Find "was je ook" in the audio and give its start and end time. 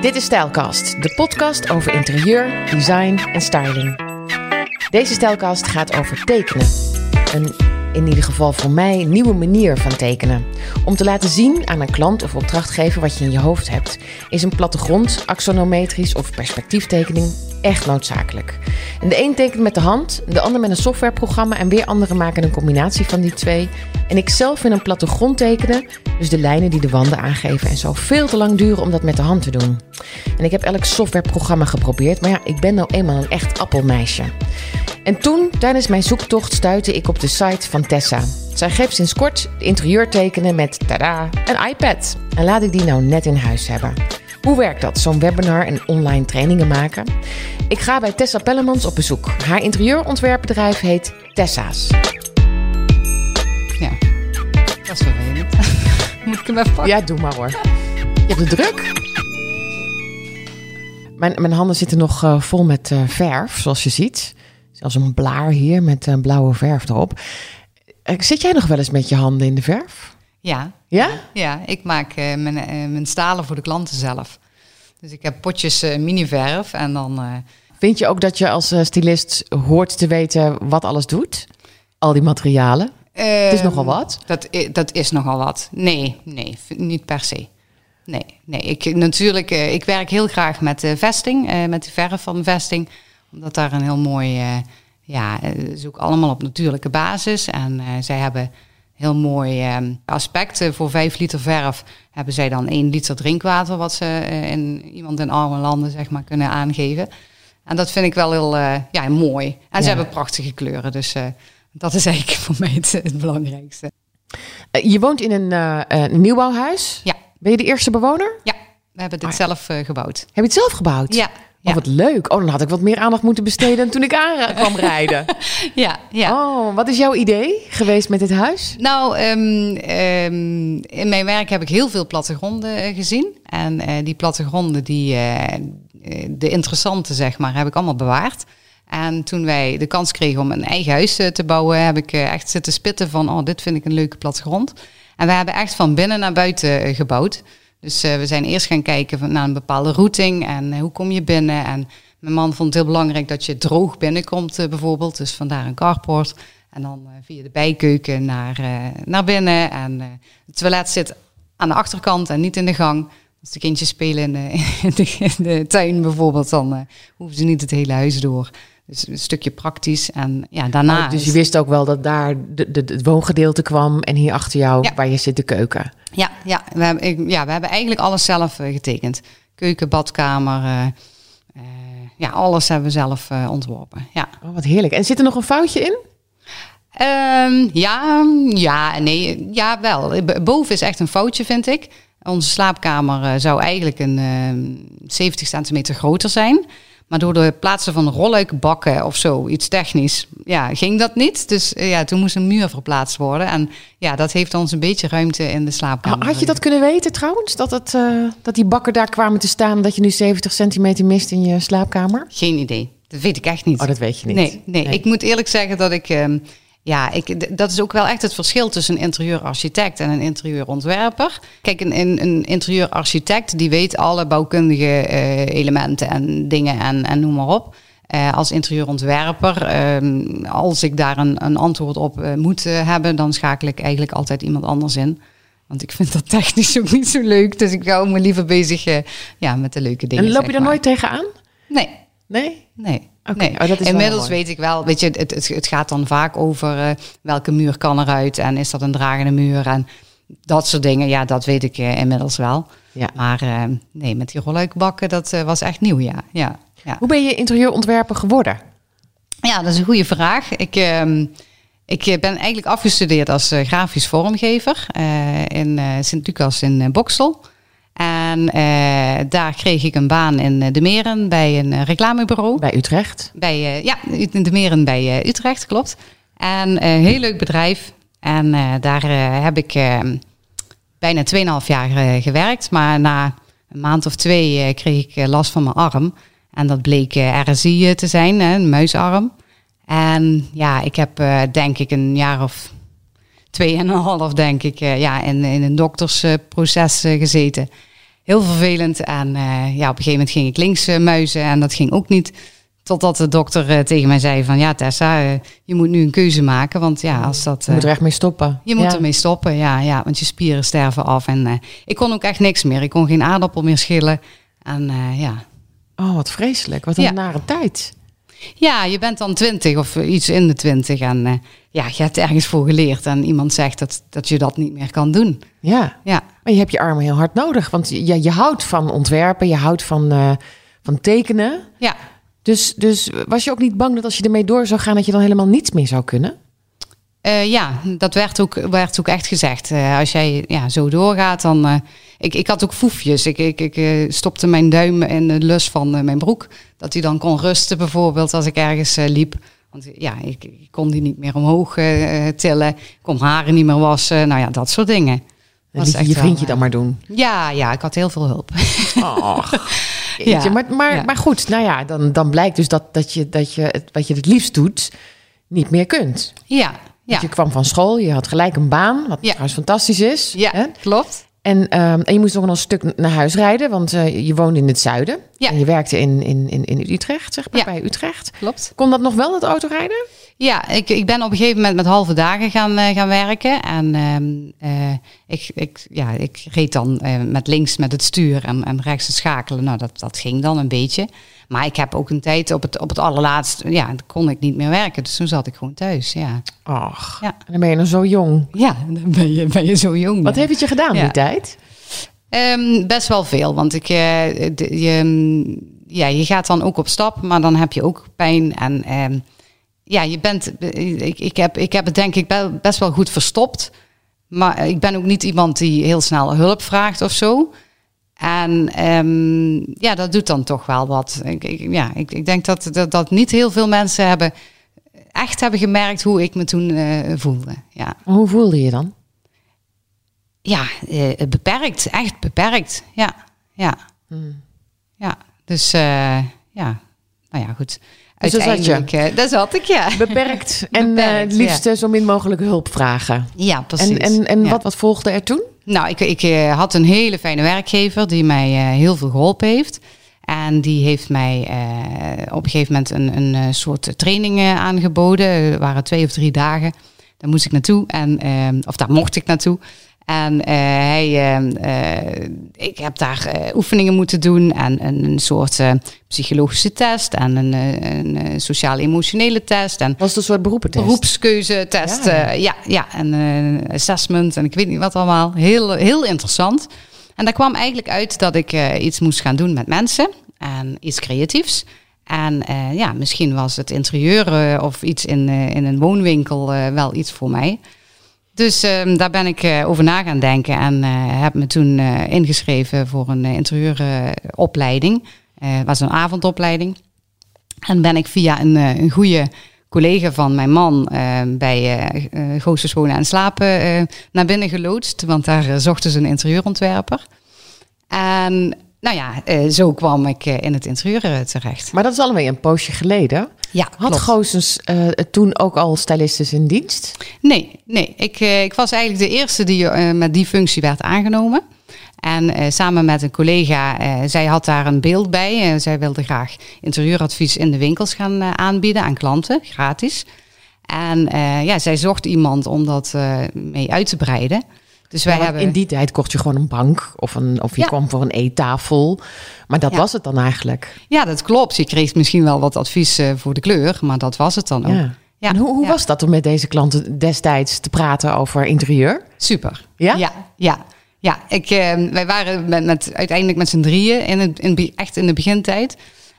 333.26-333.58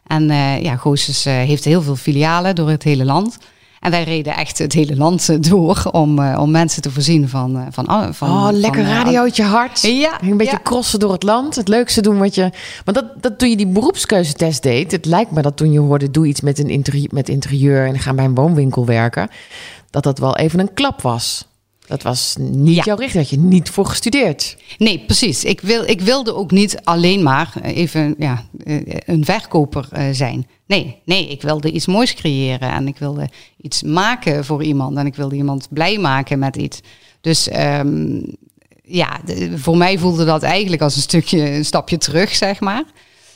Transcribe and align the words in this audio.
En 0.07 0.29
uh, 0.29 0.61
ja, 0.61 0.75
Goossens 0.75 1.23
heeft 1.23 1.65
heel 1.65 1.81
veel 1.81 1.95
filialen 1.95 2.55
door 2.55 2.69
het 2.69 2.83
hele 2.83 3.05
land. 3.05 3.37
En 3.81 3.91
wij 3.91 4.03
reden 4.03 4.35
echt 4.35 4.57
het 4.57 4.73
hele 4.73 4.95
land 4.95 5.29
eh, 5.29 5.37
door 5.39 5.89
om, 5.91 6.19
uh, 6.19 6.37
om 6.39 6.51
mensen 6.51 6.81
te 6.81 6.91
voorzien 6.91 7.29
van... 7.29 7.57
Uh, 7.57 7.63
van, 7.69 8.13
van 8.13 8.29
oh, 8.29 8.47
lekker 8.51 8.85
van, 8.85 8.93
radiootje 8.93 9.43
hard. 9.43 9.81
Ja. 9.81 10.21
Een 10.21 10.37
beetje 10.37 10.61
crossen 10.63 10.99
door 10.99 11.11
het 11.11 11.23
land. 11.23 11.55
Het 11.55 11.67
leukste 11.67 12.01
doen 12.01 12.17
wat 12.17 12.35
je... 12.35 12.49
Want 12.85 12.97
dat, 12.97 13.05
dat 13.23 13.39
toen 13.39 13.49
je 13.49 13.57
die 13.57 13.67
beroepskeuzetest 13.67 14.63
deed... 14.63 14.91
Het 14.91 15.05
lijkt 15.05 15.31
me 15.31 15.41
dat 15.41 15.57
toen 15.57 15.71
je 15.71 15.79
hoorde... 15.79 16.11
Doe 16.11 16.27
iets 16.27 16.41
met, 16.41 16.59
een 16.59 16.69
interieur, 16.69 17.09
met 17.11 17.29
interieur 17.29 17.87
en 17.87 17.99
ga 17.99 18.13
bij 18.13 18.25
een 18.25 18.35
woonwinkel 18.35 18.85
werken... 18.85 19.29
Dat 19.89 20.03
dat 20.03 20.19
wel 20.19 20.37
even 20.37 20.59
een 20.59 20.73
klap 20.73 21.01
was. 21.01 21.47
Dat 21.91 22.01
was 22.01 22.35
niet 22.39 22.85
jouw 22.85 22.95
richting, 22.95 23.23
had 23.23 23.29
je 23.29 23.39
niet 23.39 23.69
voor 23.69 23.85
gestudeerd. 23.85 24.57
Nee, 24.77 24.99
precies. 25.05 25.43
Ik, 25.43 25.61
wil, 25.61 25.83
ik 25.83 26.01
wilde 26.01 26.35
ook 26.35 26.51
niet 26.51 26.79
alleen 26.83 27.23
maar 27.23 27.53
even 27.61 28.15
ja, 28.17 28.45
een 29.05 29.25
verkoper 29.25 29.87
zijn. 30.11 30.47
Nee, 30.65 31.01
nee, 31.05 31.27
ik 31.27 31.41
wilde 31.41 31.71
iets 31.71 31.85
moois 31.85 32.13
creëren 32.13 32.71
en 32.71 32.87
ik 32.87 32.97
wilde 32.97 33.29
iets 33.57 33.83
maken 33.83 34.45
voor 34.45 34.63
iemand 34.63 34.97
en 34.97 35.05
ik 35.05 35.15
wilde 35.15 35.35
iemand 35.35 35.67
blij 35.69 35.97
maken 35.97 36.39
met 36.39 36.55
iets. 36.55 36.79
Dus 37.21 37.49
um, 37.53 38.23
ja, 38.83 39.19
voor 39.55 39.77
mij 39.77 39.97
voelde 39.97 40.25
dat 40.25 40.43
eigenlijk 40.43 40.81
als 40.81 40.95
een 40.95 41.01
stukje, 41.01 41.51
een 41.51 41.65
stapje 41.65 41.97
terug, 41.97 42.35
zeg 42.35 42.59
maar. 42.59 42.83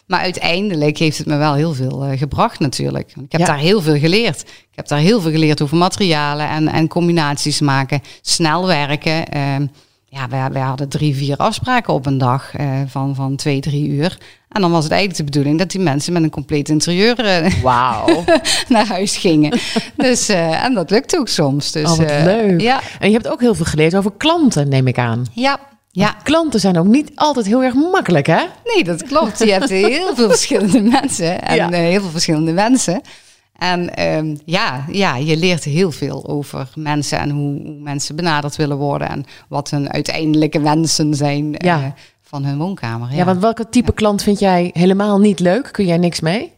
Maar 0.07 0.19
uiteindelijk 0.19 0.97
heeft 0.97 1.17
het 1.17 1.27
me 1.27 1.37
wel 1.37 1.53
heel 1.53 1.73
veel 1.73 2.03
eh, 2.03 2.17
gebracht 2.19 2.59
natuurlijk. 2.59 3.09
Ik 3.15 3.31
heb 3.31 3.41
Ja. 3.41 3.47
daar 3.47 3.57
heel 3.57 3.81
veel 3.81 3.97
geleerd. 3.99 4.41
Ik 4.41 4.75
heb 4.75 4.87
daar 4.87 4.99
heel 4.99 5.21
veel 5.21 5.31
geleerd 5.31 5.61
over 5.61 5.77
materialen 5.77 6.49
en, 6.49 6.67
en 6.67 6.87
combinaties 6.87 7.59
maken. 7.59 8.01
Snel 8.21 8.67
werken. 8.67 9.25
Ehm, 9.27 9.65
ja, 10.05 10.49
we, 10.51 10.59
hadden 10.59 10.89
drie, 10.89 11.15
vier 11.15 11.37
afspraken 11.37 11.93
op 11.93 12.05
een 12.05 12.17
dag 12.17 12.55
eh, 12.55 12.67
van, 12.87 13.15
van 13.15 13.35
twee, 13.35 13.59
drie 13.59 13.87
uur. 13.87 14.17
En 14.49 14.61
dan 14.61 14.71
was 14.71 14.83
het 14.83 14.91
eigenlijk 14.93 15.19
de 15.25 15.31
bedoeling 15.31 15.59
dat 15.59 15.71
die 15.71 15.81
mensen 15.81 16.13
met 16.13 16.23
een 16.23 16.29
compleet 16.29 16.69
interieur 16.69 17.19
eh, 17.19 17.63
naar 18.69 18.87
huis 18.87 19.17
gingen. 19.17 19.59
dus, 19.95 20.29
en 20.29 20.73
dat 20.73 20.89
lukt 20.89 21.17
ook 21.17 21.27
soms. 21.27 21.71
Dus, 21.71 21.91
Oh, 21.91 21.97
wat 21.97 22.09
leuk. 22.23 22.61
Ja, 22.61 22.81
En 22.99 23.07
je 23.07 23.13
hebt 23.13 23.27
ook 23.27 23.39
heel 23.41 23.55
veel 23.55 23.65
geleerd 23.65 23.95
over 23.95 24.11
klanten, 24.17 24.69
neem 24.69 24.87
ik 24.87 24.97
aan. 24.97 25.25
ja, 25.33 25.59
ja. 26.03 26.15
Klanten 26.23 26.59
zijn 26.59 26.77
ook 26.77 26.85
niet 26.85 27.11
altijd 27.15 27.45
heel 27.45 27.63
erg 27.63 27.73
makkelijk, 27.73 28.25
hè? 28.27 28.43
Nee, 28.65 28.83
dat 28.83 29.03
klopt. 29.03 29.39
Je 29.39 29.51
hebt 29.51 29.69
heel 29.69 30.15
veel 30.15 30.29
verschillende 30.29 30.81
mensen 31.01 31.41
en 31.41 31.55
Ja. 31.55 31.71
eh, 31.71 31.79
heel 31.79 32.01
veel 32.01 32.09
verschillende 32.09 32.51
mensen. 32.53 33.01
En 33.57 33.95
ehm, 33.95 34.35
ja, 34.45 34.85
ja, 34.91 35.15
je 35.15 35.37
leert 35.37 35.63
heel 35.63 35.91
veel 35.91 36.27
over 36.27 36.69
mensen 36.75 37.19
en 37.19 37.29
hoe, 37.29 37.61
hoe 37.63 37.79
mensen 37.79 38.15
benaderd 38.15 38.55
willen 38.55 38.77
worden 38.77 39.09
en 39.09 39.25
wat 39.47 39.69
hun 39.69 39.91
uiteindelijke 39.91 40.59
wensen 40.61 41.13
zijn 41.13 41.57
eh, 41.57 41.83
van 42.21 42.45
hun 42.45 42.57
woonkamer. 42.57 43.13
Ja, 43.15 43.25
want 43.25 43.41
welke 43.41 43.69
type 43.69 43.93
klant 43.93 44.23
vind 44.23 44.39
jij 44.39 44.69
helemaal 44.73 45.19
niet 45.19 45.39
leuk? 45.39 45.69
Kun 45.71 45.85
jij 45.85 45.97
niks 45.97 46.19
mee? 46.19 46.51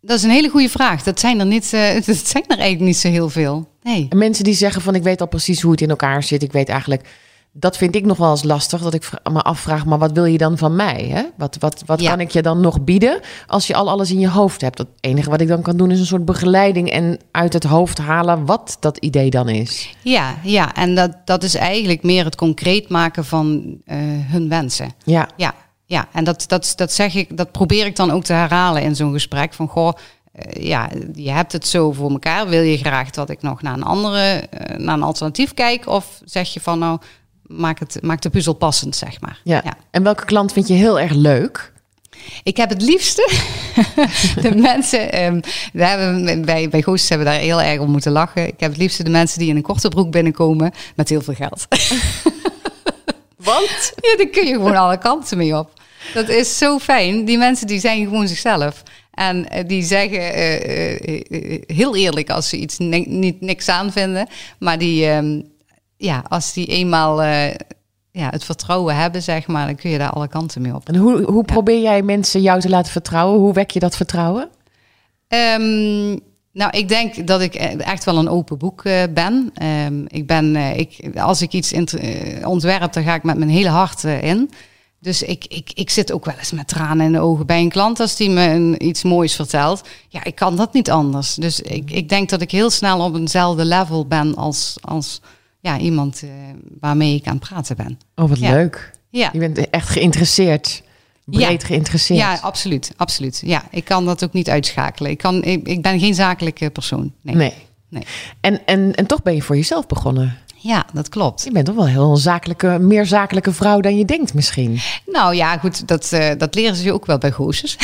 Dat 0.00 0.16
is 0.16 0.22
een 0.22 0.30
hele 0.30 0.48
goede 0.48 0.68
vraag. 0.68 1.02
Dat 1.02 1.20
zijn 1.20 1.40
er, 1.40 1.46
niet, 1.46 1.72
eh, 1.72 1.94
dat 2.06 2.16
zijn 2.16 2.44
er 2.48 2.58
eigenlijk 2.58 2.80
niet 2.80 2.96
zo 2.96 3.08
heel 3.08 3.28
veel. 3.30 3.68
Nee. 3.82 4.06
En 4.10 4.18
mensen 4.18 4.44
die 4.44 4.54
zeggen 4.54 4.82
van 4.82 4.94
ik 4.94 5.02
weet 5.02 5.20
al 5.20 5.28
precies 5.28 5.60
hoe 5.60 5.70
het 5.70 5.80
in 5.80 5.90
elkaar 5.90 6.22
zit. 6.22 6.42
Ik 6.42 6.52
weet 6.52 6.68
eigenlijk, 6.68 7.08
dat 7.58 7.76
vind 7.76 7.94
ik 7.94 8.04
nog 8.04 8.16
wel 8.16 8.30
eens 8.30 8.42
lastig. 8.42 8.82
Dat 8.82 8.94
ik 8.94 9.10
me 9.32 9.42
afvraag, 9.42 9.84
maar 9.86 9.98
wat 9.98 10.12
wil 10.12 10.24
je 10.24 10.38
dan 10.38 10.58
van 10.58 10.76
mij? 10.76 11.08
Hè? 11.12 11.22
Wat, 11.36 11.56
wat, 11.60 11.82
wat 11.86 12.00
Ja. 12.00 12.10
kan 12.10 12.20
ik 12.20 12.30
je 12.30 12.42
dan 12.42 12.60
nog 12.60 12.80
bieden 12.84 13.20
als 13.46 13.66
je 13.66 13.74
al 13.74 13.88
alles 13.90 14.10
in 14.10 14.18
je 14.18 14.28
hoofd 14.28 14.60
hebt? 14.60 14.78
Het 14.78 14.88
enige 15.00 15.30
wat 15.30 15.40
ik 15.40 15.48
dan 15.48 15.62
kan 15.62 15.76
doen 15.76 15.90
is 15.90 15.98
een 16.00 16.06
soort 16.06 16.24
begeleiding 16.24 16.90
en 16.90 17.18
uit 17.30 17.52
het 17.52 17.64
hoofd 17.64 17.98
halen 17.98 18.44
wat 18.46 18.76
dat 18.80 18.96
idee 18.98 19.30
dan 19.30 19.48
is. 19.48 19.94
Ja, 20.02 20.34
ja, 20.42 20.74
en 20.74 20.94
dat, 20.94 21.16
dat 21.24 21.42
is 21.42 21.54
eigenlijk 21.54 22.02
meer 22.02 22.24
het 22.24 22.36
concreet 22.36 22.88
maken 22.88 23.24
van 23.24 23.76
eh, 23.84 23.96
hun 24.02 24.48
wensen. 24.48 24.90
Ja, 25.04 25.28
Ja, 25.36 25.54
ja. 25.84 26.08
en 26.12 26.24
dat, 26.24 26.44
dat, 26.48 26.72
dat 26.76 26.92
zeg 26.92 27.14
ik, 27.14 27.36
dat 27.36 27.52
probeer 27.52 27.86
ik 27.86 27.96
dan 27.96 28.10
ook 28.10 28.24
te 28.24 28.32
herhalen 28.32 28.82
in 28.82 28.96
zo'n 28.96 29.12
gesprek. 29.12 29.54
Van 29.54 29.68
goh, 29.68 29.92
eh, 30.32 30.66
ja, 30.66 30.88
je 31.14 31.30
hebt 31.30 31.52
het 31.52 31.66
zo 31.66 31.92
voor 31.92 32.10
elkaar. 32.10 32.48
Wil 32.48 32.62
je 32.62 32.76
graag 32.78 33.10
dat 33.10 33.30
ik 33.30 33.42
nog 33.42 33.62
naar 33.62 33.74
een 33.74 33.82
andere, 33.82 34.20
eh, 34.20 34.78
naar 34.78 34.94
een 34.94 35.02
alternatief 35.02 35.54
kijk? 35.54 35.86
Of 35.88 36.20
zeg 36.24 36.52
je 36.52 36.60
van 36.60 36.78
nou, 36.78 36.98
maak, 37.46 37.78
het, 37.78 37.98
maak 38.02 38.20
de 38.20 38.30
puzzel 38.30 38.52
passend, 38.52 38.96
zeg 38.96 39.20
maar. 39.20 39.40
ja. 39.44 39.62
En 39.90 40.02
welke 40.02 40.24
klant 40.24 40.52
vind 40.52 40.68
je 40.68 40.74
heel 40.74 41.00
erg 41.00 41.12
leuk? 41.12 41.72
Ik 42.42 42.56
heb 42.56 42.68
het 42.68 42.82
liefste 42.82 43.30
de 44.42 44.54
mensen, 44.54 44.98
we 45.72 45.84
hebben, 45.84 46.44
bij, 46.44 46.68
bij 46.68 46.82
Goosjes 46.82 47.08
hebben 47.08 47.26
we 47.26 47.32
daar 47.32 47.42
heel 47.42 47.62
erg 47.62 47.80
om 47.80 47.90
moeten 47.90 48.12
lachen. 48.12 48.46
Ik 48.46 48.60
heb 48.60 48.70
het 48.70 48.80
liefste 48.80 49.02
de 49.04 49.10
mensen 49.10 49.38
die 49.38 49.48
in 49.48 49.56
een 49.56 49.62
korte 49.62 49.88
broek 49.88 50.10
binnenkomen 50.10 50.72
met 50.96 51.08
heel 51.08 51.20
veel 51.22 51.34
geld. 51.34 51.66
Want? 53.36 53.92
Ja, 54.00 54.16
daar 54.16 54.26
kun 54.26 54.46
je 54.46 54.52
gewoon 54.52 54.76
alle 54.76 54.98
kanten 54.98 55.36
mee 55.36 55.56
op. 55.58 55.70
Dat 56.14 56.28
is 56.28 56.58
zo 56.58 56.78
fijn. 56.78 57.24
Die 57.24 57.38
mensen 57.38 57.66
die 57.66 57.80
zijn 57.80 58.04
gewoon 58.04 58.28
zichzelf. 58.28 58.82
En 59.14 59.48
eh, 59.48 59.64
die 59.68 59.82
zeggen 59.82 60.18
eh, 60.34 61.14
eh, 61.14 61.62
heel 61.66 61.96
eerlijk 61.96 62.30
als 62.30 62.48
ze 62.48 62.56
iets 62.56 62.78
ni- 62.78 63.06
niet 63.08 63.40
niks 63.40 63.68
aan 63.68 63.92
vinden. 63.92 64.28
Maar 64.58 64.78
die, 64.78 65.06
ehm, 65.06 65.40
ja, 65.96 66.24
als 66.28 66.52
die 66.52 66.66
eenmaal 66.66 67.22
eh, 67.22 67.54
ja, 68.10 68.28
het 68.30 68.44
vertrouwen 68.44 68.96
hebben, 68.96 69.22
zeg 69.22 69.46
maar, 69.46 69.66
dan 69.66 69.76
kun 69.76 69.90
je 69.90 69.98
daar 69.98 70.10
alle 70.10 70.28
kanten 70.28 70.62
mee 70.62 70.74
op. 70.74 70.88
En 70.88 70.96
hoe, 70.96 71.22
hoe 71.22 71.44
probeer 71.44 71.80
jij 71.80 72.02
mensen 72.02 72.40
jou 72.40 72.60
te 72.60 72.68
laten 72.68 72.92
vertrouwen? 72.92 73.40
Hoe 73.40 73.52
wek 73.52 73.70
je 73.70 73.78
dat 73.78 73.96
vertrouwen? 73.96 74.48
Ehm, 75.28 76.18
nou, 76.52 76.70
ik 76.70 76.88
denk 76.88 77.26
dat 77.26 77.40
ik 77.40 77.54
echt 77.54 78.04
wel 78.04 78.18
een 78.18 78.28
open 78.28 78.58
boek 78.58 78.84
eh, 78.84 79.02
ben. 79.10 79.50
Ehm, 79.54 80.04
ik 80.06 80.26
ben 80.26 80.56
eh, 80.56 80.78
ik, 80.78 81.18
als 81.18 81.42
ik 81.42 81.52
iets 81.52 81.72
ontwerp, 82.44 82.92
dan 82.92 83.02
ga 83.02 83.14
ik 83.14 83.22
met 83.22 83.38
mijn 83.38 83.50
hele 83.50 83.68
hart 83.68 84.04
in. 84.04 84.50
Dus 85.00 85.22
ik, 85.22 85.44
ik, 85.48 85.70
ik 85.74 85.90
zit 85.90 86.12
ook 86.12 86.24
wel 86.24 86.34
eens 86.38 86.52
met 86.52 86.68
tranen 86.68 87.06
in 87.06 87.12
de 87.12 87.20
ogen 87.20 87.46
bij 87.46 87.60
een 87.60 87.68
klant 87.68 88.00
als 88.00 88.16
die 88.16 88.30
me 88.30 88.48
een, 88.48 88.86
iets 88.86 89.02
moois 89.02 89.34
vertelt. 89.34 89.88
Ja, 90.08 90.24
ik 90.24 90.34
kan 90.34 90.56
dat 90.56 90.72
niet 90.72 90.90
anders. 90.90 91.34
Dus 91.34 91.60
ik, 91.60 91.90
ik 91.90 92.08
denk 92.08 92.28
dat 92.28 92.40
ik 92.40 92.50
heel 92.50 92.70
snel 92.70 93.00
op 93.00 93.14
eenzelfde 93.14 93.64
level 93.64 94.06
ben 94.06 94.34
als, 94.34 94.76
als 94.80 95.20
ja, 95.66 95.78
iemand 95.78 96.22
eh, 96.22 96.30
waarmee 96.80 97.14
ik 97.14 97.26
aan 97.26 97.36
het 97.36 97.48
praten 97.48 97.76
ben. 97.76 97.98
Oh, 98.14 98.28
wat 98.28 98.38
Ja. 98.38 98.50
leuk. 98.50 98.90
Ja. 99.10 99.30
Je 99.32 99.38
bent 99.38 99.70
echt 99.70 99.88
geïnteresseerd. 99.88 100.82
Breed 101.24 101.60
Ja. 101.60 101.66
geïnteresseerd. 101.66 102.20
Ja, 102.20 102.38
absoluut, 102.42 102.92
absoluut. 102.96 103.42
Ja, 103.44 103.64
ik 103.70 103.84
kan 103.84 104.04
dat 104.04 104.24
ook 104.24 104.32
niet 104.32 104.48
uitschakelen. 104.50 105.10
Ik, 105.10 105.18
kan, 105.18 105.42
ik, 105.42 105.68
ik 105.68 105.82
ben 105.82 106.00
geen 106.00 106.14
zakelijke 106.14 106.70
persoon. 106.70 107.12
Nee. 107.22 107.34
Nee. 107.34 107.52
Nee. 107.88 108.02
En, 108.40 108.66
en, 108.66 108.94
en 108.94 109.06
toch 109.06 109.22
ben 109.22 109.34
je 109.34 109.42
voor 109.42 109.56
jezelf 109.56 109.86
begonnen. 109.86 110.36
Ja, 110.66 110.86
dat 110.92 111.08
klopt. 111.08 111.44
Je 111.44 111.52
bent 111.52 111.66
toch 111.66 111.74
wel 111.74 111.86
heel 111.86 112.10
een 112.10 112.16
zakelijke, 112.16 112.78
meer 112.80 113.06
zakelijke 113.06 113.52
vrouw 113.52 113.80
dan 113.80 113.96
je 113.98 114.04
denkt 114.04 114.34
misschien. 114.34 114.78
Nou 115.06 115.34
ja, 115.34 115.58
goed, 115.58 115.88
dat, 115.88 116.12
eh, 116.12 116.38
dat 116.38 116.54
leren 116.54 116.76
ze 116.76 116.84
je 116.84 116.92
ook 116.92 117.06
wel 117.06 117.18
bij 117.18 117.30
goosjes. 117.32 117.76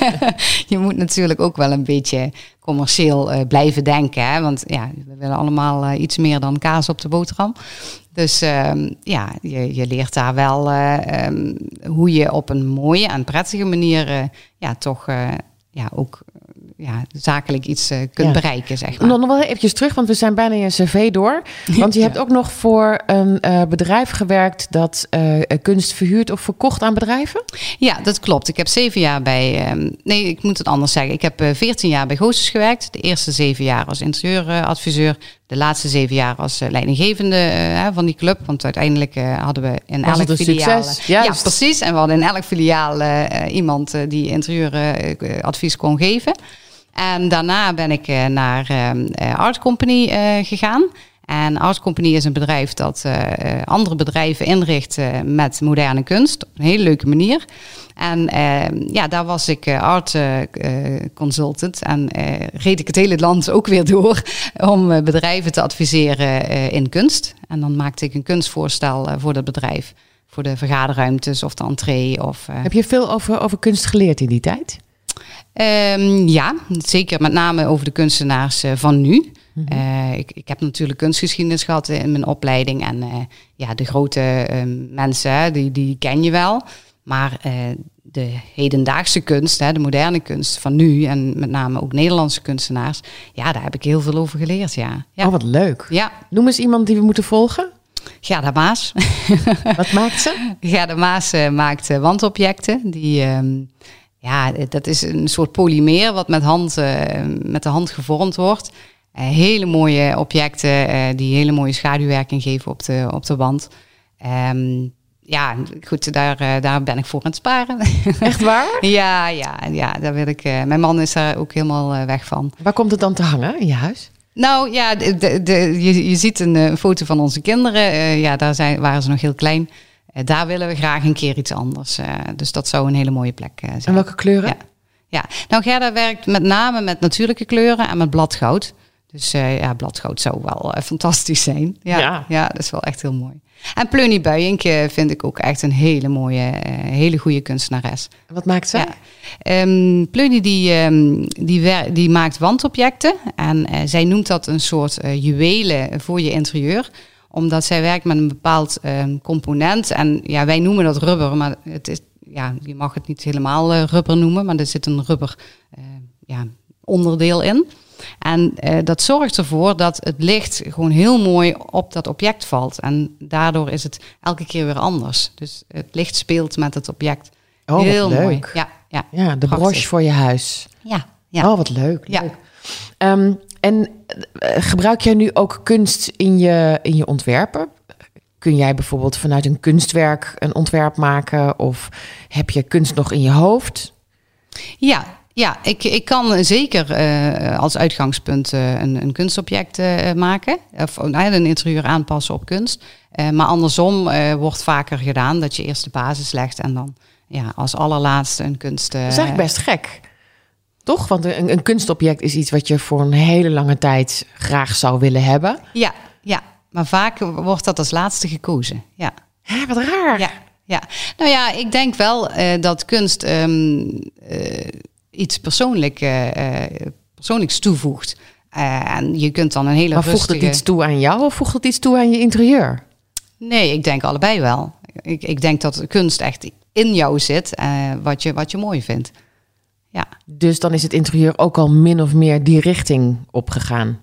je 0.72 0.78
moet 0.78 0.96
natuurlijk 0.96 1.40
ook 1.40 1.56
wel 1.56 1.72
een 1.72 1.84
beetje 1.84 2.30
commercieel 2.64 3.32
eh, 3.32 3.46
blijven 3.48 3.84
denken. 3.84 4.32
Hè? 4.32 4.40
Want 4.40 4.64
ja, 4.66 4.90
we 5.06 5.16
willen 5.16 5.36
allemaal 5.36 5.84
eh, 5.84 6.00
iets 6.00 6.16
meer 6.16 6.40
dan 6.40 6.58
kaas 6.58 6.88
op 6.88 7.00
de 7.00 7.08
boterham. 7.08 7.54
Dus 8.12 8.42
ehm, 8.42 8.92
ja, 9.02 9.32
je, 9.40 9.74
je 9.74 9.86
leert 9.86 10.14
daar 10.14 10.34
wel 10.34 10.70
eh, 10.70 11.24
ehm, 11.26 11.54
hoe 11.86 12.12
je 12.12 12.32
op 12.32 12.50
een 12.50 12.66
mooie 12.66 13.06
en 13.06 13.24
prettige 13.24 13.64
manier 13.64 14.30
ja, 14.58 14.74
toch 14.74 15.06
ja, 15.70 15.90
ook 15.94 16.18
ja, 16.76 17.02
zakelijk 17.16 17.66
iets 17.66 17.90
eh, 17.90 17.98
kunt 18.12 18.34
Ja. 18.34 18.40
bereiken, 18.40 18.78
zeg 18.78 18.98
maar. 18.98 19.08
Nog, 19.08 19.18
nog 19.18 19.28
wel 19.28 19.42
eventjes 19.42 19.72
terug, 19.72 19.94
want 19.94 20.08
we 20.08 20.14
zijn 20.14 20.34
bijna 20.34 20.54
je 20.54 20.66
cv 20.68 21.10
door. 21.10 21.42
Want 21.78 21.94
je 21.94 22.00
hebt 22.00 22.18
ook 22.18 22.28
nog 22.28 22.52
voor 22.52 23.00
een 23.06 23.40
eh, 23.40 23.62
bedrijf 23.68 24.10
gewerkt 24.10 24.66
dat 24.70 25.06
eh, 25.10 25.40
kunst 25.62 25.92
verhuurt 25.92 26.30
of 26.30 26.40
verkocht 26.40 26.82
aan 26.82 26.94
bedrijven. 26.94 27.42
Ja, 27.78 27.98
dat 28.02 28.20
klopt. 28.20 28.48
Ik 28.48 28.56
heb 28.56 28.68
zeven 28.68 29.00
jaar 29.00 29.22
bij. 29.22 29.64
ehm, 29.66 29.90
nee, 30.02 30.24
ik 30.24 30.42
moet 30.42 30.58
het 30.58 30.66
anders 30.66 30.92
zeggen. 30.92 31.12
Ik 31.12 31.22
heb 31.22 31.42
veertien 31.52 31.90
jaar 31.90 32.06
bij 32.06 32.16
Goossens 32.16 32.48
gewerkt. 32.50 32.88
De 32.92 32.98
eerste 33.00 33.32
zeven 33.32 33.64
jaar 33.64 33.84
als 33.84 34.00
interieuradviseur. 34.00 35.16
De 35.46 35.56
laatste 35.56 35.88
zeven 35.88 36.14
jaar 36.14 36.34
als 36.36 36.58
leidinggevende 36.70 37.50
van 37.94 38.04
die 38.06 38.14
club. 38.14 38.38
Want 38.46 38.64
uiteindelijk 38.64 39.14
hadden 39.38 39.62
we 39.62 39.80
in 39.86 40.02
Was 40.02 40.18
elk 40.18 40.36
filiaal. 40.36 40.82
succes? 40.82 41.06
Ja, 41.06 41.34
precies. 41.42 41.80
En 41.80 41.92
we 41.92 41.98
hadden 41.98 42.16
in 42.22 42.28
elk 42.28 42.44
filiaal 42.44 43.00
iemand 43.48 43.94
die 44.08 44.28
interieuradvies 44.28 45.76
kon 45.76 45.98
geven. 45.98 46.34
En 46.94 47.28
daarna 47.28 47.74
ben 47.74 47.90
ik 47.90 48.06
eh, 48.06 48.26
naar 48.26 48.66
ehm, 48.68 49.06
eh, 49.06 49.38
Art 49.38 49.58
Company 49.58 50.06
eh, 50.06 50.44
gegaan. 50.44 50.84
En 51.24 51.58
Art 51.58 51.80
Company 51.80 52.14
is 52.14 52.24
een 52.24 52.32
bedrijf 52.32 52.74
dat 52.74 53.04
andere 53.64 53.96
bedrijven 53.96 54.46
inricht 54.46 54.98
met 55.24 55.60
moderne 55.60 56.02
kunst. 56.02 56.44
Op 56.44 56.50
een 56.56 56.64
hele 56.64 56.82
leuke 56.82 57.06
manier. 57.06 57.44
En 57.94 58.28
eh, 58.28 58.92
ja, 58.92 59.08
daar 59.08 59.24
was 59.24 59.48
ik 59.48 59.68
art 59.68 60.16
consultant. 61.14 61.82
En 61.82 62.08
reed 62.52 62.80
ik 62.80 62.86
het 62.86 62.96
hele 62.96 63.18
land 63.18 63.50
ook 63.50 63.66
weer 63.66 63.84
door 63.84 64.22
om 64.74 65.04
bedrijven 65.04 65.52
te 65.52 65.62
adviseren 65.62 66.70
in 66.70 66.88
kunst. 66.88 67.34
En 67.48 67.60
dan 67.60 67.76
maakte 67.76 68.04
ik 68.04 68.14
een 68.14 68.22
kunstvoorstel 68.22 69.08
voor 69.18 69.32
dat 69.32 69.44
bedrijf. 69.44 69.94
Voor 70.26 70.42
de 70.42 70.56
vergaderruimtes 70.56 71.42
of 71.42 71.54
de 71.54 71.64
entree. 71.64 72.26
Of, 72.26 72.46
Heb 72.50 72.72
je 72.72 72.84
veel 72.84 73.10
over, 73.10 73.40
over 73.40 73.58
kunst 73.58 73.86
geleerd 73.86 74.20
in 74.20 74.28
die 74.28 74.40
tijd? 74.40 74.78
Ehm, 75.54 76.26
ja, 76.28 76.54
zeker 76.68 77.20
met 77.20 77.32
name 77.32 77.66
over 77.66 77.84
de 77.84 77.90
kunstenaars 77.90 78.62
eh, 78.62 78.72
van 78.74 79.00
nu. 79.00 79.32
Mhm. 79.52 79.66
Eh, 79.72 80.18
ik, 80.18 80.30
ik 80.34 80.48
heb 80.48 80.60
natuurlijk 80.60 80.98
kunstgeschiedenis 80.98 81.62
gehad 81.64 81.88
in 81.88 82.10
mijn 82.10 82.26
opleiding. 82.26 82.86
En 82.86 83.02
eh, 83.02 83.08
ja, 83.56 83.74
de 83.74 83.84
grote 83.84 84.20
eh, 84.20 84.62
mensen, 84.90 85.52
die, 85.52 85.70
die 85.72 85.96
ken 85.98 86.22
je 86.22 86.30
wel. 86.30 86.62
Maar 87.02 87.38
eh, 87.42 87.52
de 88.02 88.32
hedendaagse 88.54 89.20
kunst, 89.20 89.58
hè, 89.60 89.72
de 89.72 89.78
moderne 89.78 90.20
kunst 90.20 90.58
van 90.58 90.76
nu... 90.76 91.04
en 91.04 91.38
met 91.38 91.50
name 91.50 91.82
ook 91.82 91.92
Nederlandse 91.92 92.40
kunstenaars... 92.42 93.00
ja, 93.32 93.52
daar 93.52 93.62
heb 93.62 93.74
ik 93.74 93.82
heel 93.84 94.00
veel 94.00 94.14
over 94.16 94.38
geleerd, 94.38 94.74
ja. 94.74 95.06
Ja, 95.12 95.24
Oh, 95.26 95.32
wat 95.32 95.42
leuk. 95.42 95.86
ja. 95.90 96.12
Noem 96.30 96.46
eens 96.46 96.58
iemand 96.58 96.86
die 96.86 96.96
we 96.96 97.02
moeten 97.02 97.24
volgen. 97.24 97.70
Gerda 98.20 98.50
Maas. 98.50 98.92
Wat 99.76 99.92
maakt 99.92 100.20
ze? 100.20 100.52
Gerda 100.60 100.94
Maas 100.94 101.32
eh, 101.32 101.48
maakt 101.48 101.90
eh, 101.90 101.98
wandobjecten. 101.98 102.90
Die, 102.90 103.22
ehm, 103.22 103.60
ja, 104.24 104.52
dat 104.68 104.86
is 104.86 105.02
een 105.02 105.28
soort 105.28 105.52
polymeer 105.52 106.12
wat 106.12 106.28
met, 106.28 106.42
hand, 106.42 106.76
eh, 106.76 107.22
met 107.42 107.62
de 107.62 107.68
hand 107.68 107.90
gevormd 107.90 108.36
wordt. 108.36 108.70
Eh, 109.12 109.24
hele 109.24 109.66
mooie 109.66 110.18
objecten 110.18 110.88
eh, 110.88 111.00
die 111.16 111.36
hele 111.36 111.52
mooie 111.52 111.72
schaduwwerking 111.72 112.42
geven 112.42 112.70
op 112.72 112.82
de, 112.82 113.08
op 113.10 113.26
de 113.26 113.36
wand. 113.36 113.68
Ehm, 114.18 114.88
ja, 115.20 115.54
goed, 115.86 116.12
daar, 116.12 116.60
daar 116.60 116.82
ben 116.82 116.98
ik 116.98 117.04
voor 117.04 117.20
aan 117.22 117.30
het 117.30 117.36
sparen. 117.36 117.78
Echt 118.20 118.40
waar? 118.40 118.66
ja, 118.80 119.28
ja, 119.28 119.58
ja, 119.72 119.92
daar 119.92 120.14
wil 120.14 120.26
ik. 120.26 120.42
mijn 120.42 120.80
man 120.80 121.00
is 121.00 121.12
daar 121.12 121.36
ook 121.36 121.52
helemaal 121.52 122.06
weg 122.06 122.24
van. 122.24 122.52
Waar 122.62 122.72
komt 122.72 122.90
het 122.90 123.00
dan 123.00 123.14
te 123.14 123.22
hangen 123.22 123.60
in 123.60 123.66
je 123.66 123.72
huis? 123.74 124.10
Nou 124.34 124.72
ja, 124.72 124.94
de, 124.94 125.16
de, 125.16 125.42
de- 125.42 125.82
je, 125.82 126.08
je 126.08 126.16
ziet 126.16 126.40
een 126.40 126.76
foto 126.76 127.04
van 127.04 127.20
onze 127.20 127.40
kinderen. 127.40 128.18
Ja, 128.18 128.36
daar 128.36 128.54
zijn, 128.54 128.80
waren 128.80 129.02
ze 129.02 129.08
nog 129.10 129.20
heel 129.20 129.34
klein. 129.34 129.68
Eh, 130.14 130.24
daar 130.24 130.46
willen 130.46 130.68
we 130.68 130.74
graag 130.74 131.04
een 131.04 131.12
keer 131.12 131.36
iets 131.36 131.52
anders. 131.52 131.98
Eh, 131.98 132.14
dus 132.36 132.52
dat 132.52 132.68
zou 132.68 132.88
een 132.88 132.94
hele 132.94 133.10
mooie 133.10 133.32
plek 133.32 133.52
eh, 133.54 133.68
zijn. 133.68 133.82
En 133.84 133.94
welke 133.94 134.14
kleuren? 134.14 134.48
Ja. 134.48 134.56
Ja, 135.08 135.24
nou 135.48 135.62
Gerda 135.62 135.92
werkt 135.92 136.26
met 136.26 136.42
name 136.42 136.80
met 136.80 137.00
natuurlijke 137.00 137.44
kleuren 137.44 137.88
en 137.88 137.96
met 137.96 138.10
bladgoud. 138.10 138.74
Dus 139.10 139.32
eh, 139.34 139.58
ja, 139.58 139.74
bladgoud 139.74 140.20
zou 140.20 140.38
wel 140.42 140.74
fantastisch 140.82 141.42
zijn. 141.42 141.76
Ja, 141.82 141.98
Ja. 141.98 142.24
ja. 142.28 142.46
dat 142.48 142.58
is 142.58 142.70
wel 142.70 142.82
echt 142.82 143.02
heel 143.02 143.12
mooi. 143.12 143.40
En 143.74 143.88
Pleunie 143.88 144.20
Buijink 144.20 144.62
eh, 144.62 144.88
vind 144.88 145.10
ik 145.10 145.24
ook 145.24 145.38
echt 145.38 145.62
een 145.62 145.72
hele 145.72 146.08
mooie, 146.08 146.50
eh, 146.50 146.72
hele 146.74 147.18
goede 147.18 147.40
kunstenares. 147.40 148.08
Wat 148.28 148.44
maakt 148.44 148.68
zij? 148.68 148.80
Ja. 148.80 148.94
Ehm 149.38 150.04
Pleunie 150.10 150.40
die, 150.40 150.72
ehm, 150.72 151.24
die, 151.44 151.92
die 151.92 152.10
maakt 152.10 152.38
wandobjecten 152.38 153.14
en 153.36 153.66
eh, 153.66 153.80
zij 153.84 154.04
noemt 154.04 154.26
dat 154.26 154.46
een 154.46 154.60
soort 154.60 154.98
eh, 154.98 155.22
juwelen 155.24 156.00
voor 156.00 156.20
je 156.20 156.30
interieur 156.30 156.90
omdat 157.34 157.64
zij 157.64 157.80
werkt 157.80 158.04
met 158.04 158.16
een 158.16 158.28
bepaald 158.28 158.78
ehm, 158.82 159.18
component. 159.18 159.90
En 159.90 160.20
ja, 160.22 160.44
wij 160.44 160.58
noemen 160.58 160.84
dat 160.84 160.96
rubber, 160.96 161.36
maar 161.36 161.54
het 161.62 161.88
is, 161.88 162.00
ja, 162.18 162.54
je 162.60 162.74
mag 162.74 162.94
het 162.94 163.06
niet 163.06 163.22
helemaal 163.22 163.72
eh, 163.72 163.82
rubber 163.82 164.16
noemen, 164.16 164.44
maar 164.44 164.56
er 164.56 164.66
zit 164.66 164.86
een 164.86 165.04
rubber 165.04 165.38
eh, 165.70 165.84
ja, 166.26 166.46
onderdeel 166.84 167.42
in. 167.42 167.66
En 168.18 168.52
eh, 168.56 168.78
dat 168.84 169.02
zorgt 169.02 169.38
ervoor 169.38 169.76
dat 169.76 169.98
het 170.02 170.14
licht 170.18 170.62
gewoon 170.68 170.90
heel 170.90 171.18
mooi 171.18 171.54
op 171.70 171.92
dat 171.92 172.06
object 172.06 172.44
valt. 172.44 172.80
En 172.80 173.16
daardoor 173.18 173.70
is 173.70 173.82
het 173.82 174.00
elke 174.20 174.46
keer 174.46 174.64
weer 174.64 174.78
anders. 174.78 175.30
Dus 175.34 175.62
het 175.68 175.88
licht 175.92 176.16
speelt 176.16 176.56
met 176.56 176.74
het 176.74 176.88
object. 176.88 177.30
Oh, 177.66 177.80
heel 177.80 178.10
mooi. 178.10 178.26
leuk. 178.26 178.50
Ja, 178.54 178.68
ja, 178.88 179.06
Ja, 179.10 179.36
de 179.36 179.48
broche 179.48 179.86
voor 179.86 180.02
je 180.02 180.10
huis. 180.10 180.66
ja. 180.82 181.06
ja. 181.28 181.50
Oh, 181.50 181.56
wat 181.56 181.70
leuk. 181.70 182.08
Ja. 182.08 182.22
Ehm, 182.98 183.32
en 183.60 183.88
eh, 184.32 184.62
gebruik 184.62 185.00
jij 185.00 185.14
nu 185.14 185.30
ook 185.32 185.60
kunst 185.62 186.12
in 186.16 186.38
je, 186.38 186.78
in 186.82 186.96
je 186.96 187.06
ontwerpen? 187.06 187.68
Kun 188.38 188.56
jij 188.56 188.74
bijvoorbeeld 188.74 189.16
vanuit 189.16 189.46
een 189.46 189.60
kunstwerk 189.60 190.34
een 190.38 190.54
ontwerp 190.54 190.96
maken? 190.96 191.58
Of 191.58 191.88
heb 192.28 192.50
je 192.50 192.62
kunst 192.62 192.94
nog 192.94 193.12
in 193.12 193.20
je 193.20 193.30
hoofd? 193.30 193.92
Ja, 194.78 195.04
ja 195.32 195.56
ik, 195.62 195.84
ik 195.84 196.04
kan 196.04 196.44
zeker 196.44 196.90
eh, 196.90 197.58
als 197.58 197.76
uitgangspunt 197.76 198.52
eh, 198.52 198.80
een, 198.80 199.02
een 199.02 199.12
kunstobject 199.12 199.78
maken. 200.14 200.58
Of 200.76 200.96
nou, 200.96 201.34
een 201.34 201.46
interieur 201.46 201.84
aanpassen 201.84 202.34
op 202.34 202.44
kunst. 202.44 202.84
Maar 203.32 203.46
andersom 203.46 204.04
wordt 204.38 204.62
vaker 204.62 204.98
gedaan 204.98 205.40
dat 205.40 205.56
je 205.56 205.64
eerst 205.64 205.84
de 205.84 205.90
basis 205.90 206.32
legt 206.32 206.60
en 206.60 206.74
dan 206.74 206.94
ja, 207.26 207.52
als 207.54 207.76
allerlaatste 207.76 208.44
een 208.44 208.56
kunst. 208.56 208.92
Dat 208.92 209.00
is 209.00 209.06
eigenlijk 209.06 209.36
best 209.36 209.58
gek. 209.58 210.00
Toch? 210.84 211.08
Want 211.08 211.24
een, 211.24 211.50
een 211.50 211.62
kunstobject 211.62 212.20
is 212.20 212.34
iets 212.34 212.50
wat 212.50 212.68
je 212.68 212.78
voor 212.78 213.00
een 213.00 213.12
hele 213.12 213.50
lange 213.50 213.78
tijd 213.78 214.26
graag 214.34 214.74
zou 214.74 214.98
willen 214.98 215.24
hebben. 215.24 215.58
Ja, 215.72 215.94
ja, 216.22 216.42
maar 216.70 216.86
vaak 216.86 217.18
wordt 217.18 217.64
dat 217.64 217.78
als 217.78 217.90
laatste 217.90 218.28
gekozen. 218.28 218.82
Ja. 218.94 219.14
Hè, 219.42 219.66
wat 219.66 219.76
raar. 219.76 220.18
Ja, 220.18 220.30
ja. 220.64 220.82
Nou 221.16 221.30
ja, 221.30 221.52
ik 221.52 221.72
denk 221.72 221.94
wel 221.94 222.30
eh, 222.30 222.60
dat 222.60 222.84
kunst 222.84 223.22
ehm, 223.22 223.88
eh, 224.28 224.68
iets 225.10 225.38
persoonlijk, 225.38 226.00
eh, 226.00 226.64
persoonlijks 227.14 227.58
toevoegt. 227.58 228.16
En 228.84 229.18
je 229.18 229.30
kunt 229.30 229.52
dan 229.52 229.66
een 229.66 229.74
hele 229.74 229.94
maar 229.94 230.04
voegt 230.04 230.28
het 230.28 230.42
iets 230.42 230.62
toe 230.62 230.84
aan 230.84 231.00
jou 231.00 231.24
of 231.24 231.34
voegt 231.34 231.52
het 231.52 231.64
iets 231.64 231.78
toe 231.78 231.96
aan 231.96 232.10
je 232.10 232.18
interieur? 232.18 232.82
Nee, 233.38 233.72
ik 233.72 233.84
denk 233.84 234.04
allebei 234.04 234.40
wel. 234.40 234.72
Ik, 235.00 235.22
ik 235.22 235.40
denk 235.40 235.60
dat 235.60 235.86
kunst 235.86 236.20
echt 236.20 236.50
in 236.72 236.94
jou 236.94 237.18
zit, 237.18 237.54
wat, 238.02 238.22
je, 238.22 238.32
wat 238.32 238.50
je 238.50 238.56
mooi 238.56 238.82
vindt. 238.82 239.10
Ja. 239.94 240.08
Dus 240.24 240.58
dan 240.58 240.72
is 240.72 240.82
het 240.82 240.92
interieur 240.92 241.38
ook 241.38 241.58
al 241.58 241.70
min 241.70 242.00
of 242.00 242.14
meer 242.14 242.44
die 242.44 242.60
richting 242.60 243.16
opgegaan. 243.30 244.00